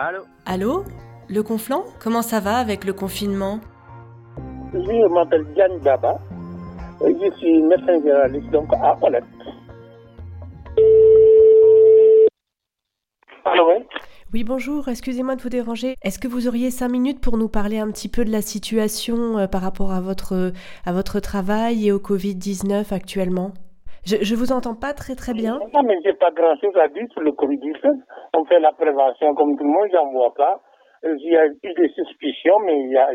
[0.00, 0.84] Allô Allô
[1.28, 3.58] Le Conflant Comment ça va avec le confinement
[4.72, 6.20] Oui, je m'appelle Diane Baba.
[7.00, 8.96] Je suis médecin généraliste donc à.
[13.44, 13.84] Allô, oui
[14.32, 15.96] Oui, bonjour, excusez-moi de vous déranger.
[16.02, 19.36] Est-ce que vous auriez cinq minutes pour nous parler un petit peu de la situation
[19.36, 20.52] euh, par rapport à votre,
[20.86, 23.52] à votre travail et au Covid-19 actuellement?
[24.04, 25.58] Je, je vous entends pas très très bien.
[25.74, 27.90] Non, mais j'ai pas grand chose à dire sur le Covid-19.
[28.36, 30.60] On fait la prévention comme tout le monde, j'en vois pas.
[31.04, 33.08] Euh, Il y a eu des suspicions, mais il y a,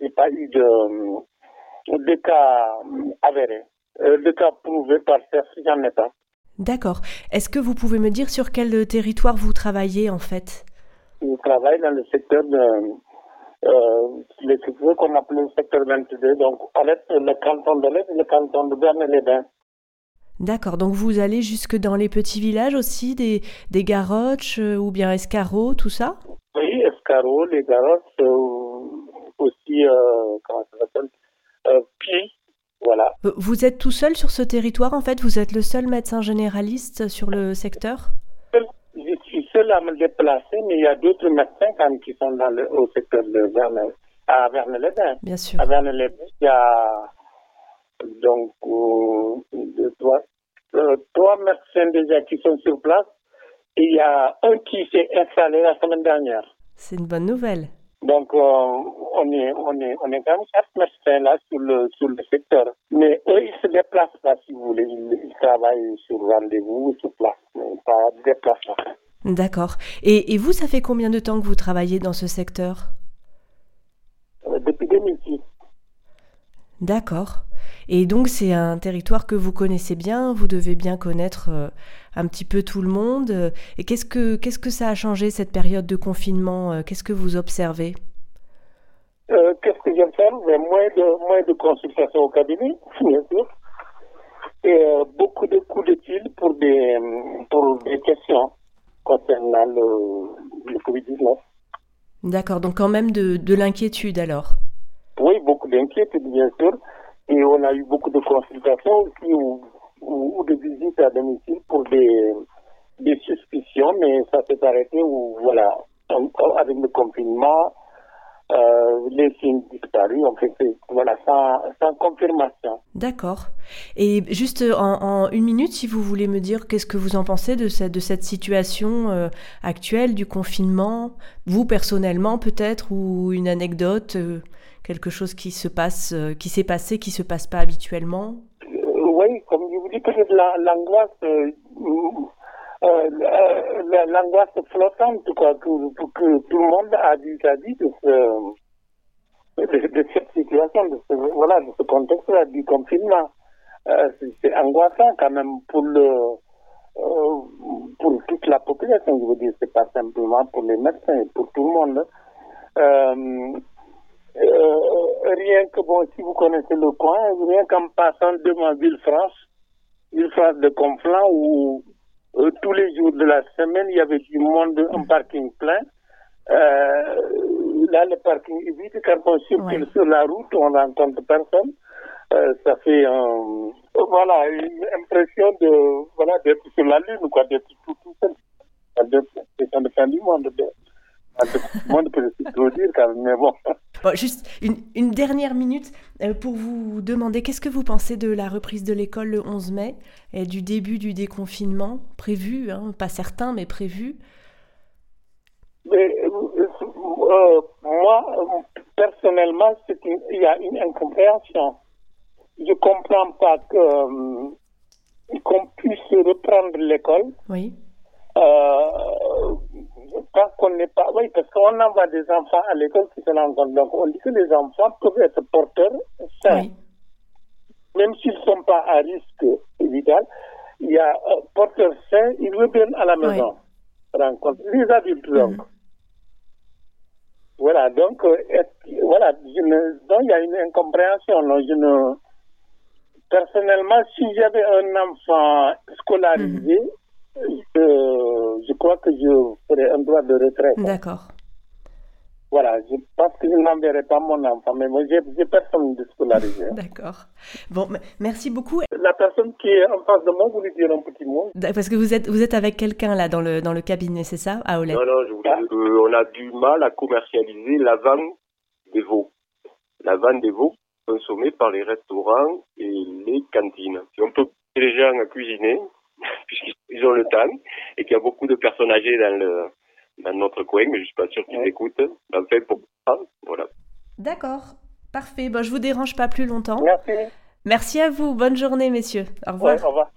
[0.00, 2.74] j'ai, pas eu de, de cas
[3.22, 3.62] avérés.
[4.00, 6.10] Euh, de cas prouvés par test, j'en ai pas.
[6.58, 7.00] D'accord.
[7.32, 10.64] Est-ce que vous pouvez me dire sur quel territoire vous travaillez en fait?
[11.22, 12.58] Je travaille dans le secteur de,
[13.64, 18.16] euh, le secteur qu'on appelle le secteur 22, donc Olette, le canton de l'Est et
[18.16, 19.44] le canton de Berne-les-Bains.
[20.40, 24.90] D'accord, donc vous allez jusque dans les petits villages aussi, des, des garoches euh, ou
[24.90, 26.16] bien escarrots, tout ça?
[26.54, 28.26] Oui, escargot, les garottes, euh,
[29.38, 31.10] aussi, euh, comment ça s'appelle,
[31.98, 32.30] pieds,
[32.82, 33.12] voilà.
[33.36, 35.20] Vous êtes tout seul sur ce territoire en fait?
[35.20, 38.08] Vous êtes le seul médecin généraliste sur le secteur?
[38.52, 42.14] Je suis seul à me déplacer, mais il y a d'autres médecins quand même qui
[42.14, 43.92] sont dans le, au secteur de Verne,
[44.26, 45.16] à Verne-les-Bains.
[45.22, 45.60] Bien sûr.
[45.60, 47.12] À Verne-les-Bains, il y a
[48.22, 50.20] donc euh, deux, trois,
[51.14, 53.06] trois médecins déjà qui sont sur place
[53.76, 56.44] et il y a un qui s'est installé la semaine dernière.
[56.76, 57.68] C'est une bonne nouvelle.
[58.02, 61.86] Donc, euh, on est, on est, on est quand même quatre médecins là sur le,
[61.98, 62.64] sur le secteur.
[62.90, 64.84] Mais eux, ils se déplacent pas, si vous voulez.
[64.88, 67.92] Ils, ils travaillent sur rendez-vous, sur place, mais pas
[68.24, 68.76] déplacement.
[69.26, 69.74] D'accord.
[70.02, 72.88] Et, et vous, ça fait combien de temps que vous travaillez dans ce secteur?
[74.46, 75.40] Euh, Depuis 2006.
[76.80, 77.44] D'accord.
[77.88, 81.68] Et donc c'est un territoire que vous connaissez bien, vous devez bien connaître euh,
[82.16, 83.52] un petit peu tout le monde.
[83.78, 87.12] Et qu'est-ce que qu'est-ce que ça a changé cette période de confinement euh, Qu'est-ce que
[87.12, 87.94] vous observez?
[89.30, 93.46] Euh, Qu'est-ce que faire Ben, Moins de, moins de consultations au cabinet, bien sûr.
[94.64, 96.98] Et euh, beaucoup de coups de fil pour des,
[97.50, 98.50] pour des questions
[99.04, 101.36] concernant le, le Covid-19.
[102.24, 104.56] D'accord, donc quand même de, de l'inquiétude alors?
[105.18, 106.72] Oui, beaucoup d'inquiétudes, bien sûr.
[107.30, 109.60] Et on a eu beaucoup de consultations aussi ou,
[110.00, 112.32] ou, ou de visites à domicile pour des,
[112.98, 115.68] des suspicions, mais ça s'est arrêté où, voilà,
[116.58, 117.72] avec le confinement,
[118.52, 122.80] euh, les signes disparus, on fait, c'est- voilà, sans, sans confirmation.
[122.94, 123.46] D'accord.
[123.96, 127.24] Et juste en, en une minute, si vous voulez me dire qu'est-ce que vous en
[127.24, 129.28] pensez de cette, de cette situation euh,
[129.62, 131.12] actuelle du confinement,
[131.46, 134.40] vous personnellement peut-être, ou une anecdote, euh,
[134.82, 138.36] quelque chose qui se passe, euh, qui s'est passé, qui se passe pas habituellement?
[138.64, 141.10] Euh, oui, comme je vous dis, peut-être la- l'angoisse,
[142.82, 148.08] euh, euh, la- l'angoisse flottante, quoi, que, que tout le monde a vis-à-vis de, ce,
[149.60, 153.30] de, cette situation, de ce, voilà, de ce contexte-là du confinement.
[153.88, 157.40] Euh, c'est- c'est angoissant quand même pour le, euh,
[157.98, 161.64] pour toute la population, je veux dire, c'est pas simplement pour les médecins, pour tout
[161.66, 162.04] le monde.
[162.78, 163.60] Euh,
[164.36, 164.80] euh,
[165.36, 167.18] rien que, bon, si vous connaissez le coin,
[167.48, 169.32] rien qu'en passant devant Villefranche,
[170.12, 171.82] Villefranche de Conflans, où
[172.36, 175.80] euh, tous les jours de la semaine, il y avait du monde, un parking plein.
[176.50, 177.14] Euh,
[177.92, 179.00] là, le parking est vide.
[179.04, 179.90] Quand on circule Ouais.
[179.92, 181.72] sur la route, on rencontre personne.
[182.32, 183.70] Euh, ça fait un,
[184.08, 188.32] voilà, une impression de, voilà, d'être sur la lune, quoi, d'être tout, tout seul.
[189.58, 190.44] C'est un fin du monde.
[190.44, 190.64] de-
[191.46, 193.52] Se trop dire quand même, mais bon.
[194.02, 195.92] Bon, juste une, une dernière minute
[196.22, 199.72] euh, pour vous demander qu'est-ce que vous pensez de la reprise de l'école le 11
[199.72, 199.94] mai
[200.32, 204.16] et du début du déconfinement prévu, hein, pas certain mais prévu?
[205.90, 208.24] Mais, euh, moi,
[208.96, 209.74] personnellement,
[210.04, 211.76] une- il y a une incompréhension.
[212.58, 214.48] Je comprends pas euh,
[215.44, 217.74] qu'on puisse reprendre l'école Oui.
[218.36, 219.09] euh,
[220.58, 221.06] qu'on n'est pas.
[221.14, 223.74] Oui, parce qu'on envoie des enfants à l'école qui se rencontrent.
[223.74, 225.90] Donc, on dit que les enfants peuvent être porteurs
[226.42, 226.60] sains.
[226.62, 226.72] Oui.
[227.96, 230.24] Même s'ils ne sont pas à risque vital.
[230.80, 233.26] Il y a euh, porteurs sains, ils reviennent à la Oui.
[233.26, 233.56] maison.
[234.14, 235.56] Rencontre les adultes, donc.
[235.56, 235.64] Mhm.
[237.58, 238.36] Voilà, donc, euh,
[239.02, 241.42] voilà, ne, donc il y a une incompréhension.
[241.42, 242.14] non, je ne,
[243.28, 246.78] personnellement, si j'avais un enfant scolarisé,
[247.36, 248.39] je
[248.80, 249.32] crois que je
[249.68, 250.74] ferais un droit de retrait.
[250.78, 251.28] D'accord.
[252.50, 256.64] voilà, je pense que je n'enverrai pas mon enfant, mais moi, j'ai personne de scolarisé.
[256.72, 257.26] D'accord.
[257.70, 257.86] Bon,
[258.18, 258.80] merci beaucoup.
[258.90, 261.50] La personne qui est en face de moi voulait dire un petit mot.
[261.60, 264.42] Parce que vous êtes, vous êtes avec quelqu'un là dans le, dans le cabinet, c'est
[264.48, 264.96] ça, à Olette?
[264.96, 268.34] Non, non, je voulais dire qu'on a du mal à commercialiser la vente
[268.92, 269.30] des veaux.
[270.02, 270.72] La vente des veaux
[271.06, 272.88] consommée par les restaurants et
[273.26, 274.00] les cantines.
[274.14, 274.46] Si on peut
[274.76, 275.78] les gens à cuisiner,
[276.46, 277.52] puisqu'ils ont le temps,
[277.96, 279.64] et qu'il y a beaucoup de personnes âgées dans le,
[280.24, 282.00] dans notre coin, mais je suis pas sûr qu'ils écoutent.
[282.32, 283.66] Enfin, pour ça, voilà.
[284.18, 284.74] D'accord,
[285.12, 285.48] parfait.
[285.48, 286.82] Bon, je vous dérange pas plus longtemps.
[286.82, 287.32] Merci.
[287.64, 288.34] Merci à vous.
[288.34, 289.26] Bonne journée, messieurs.
[289.46, 289.76] Au revoir.
[289.76, 290.10] Ouais, au revoir.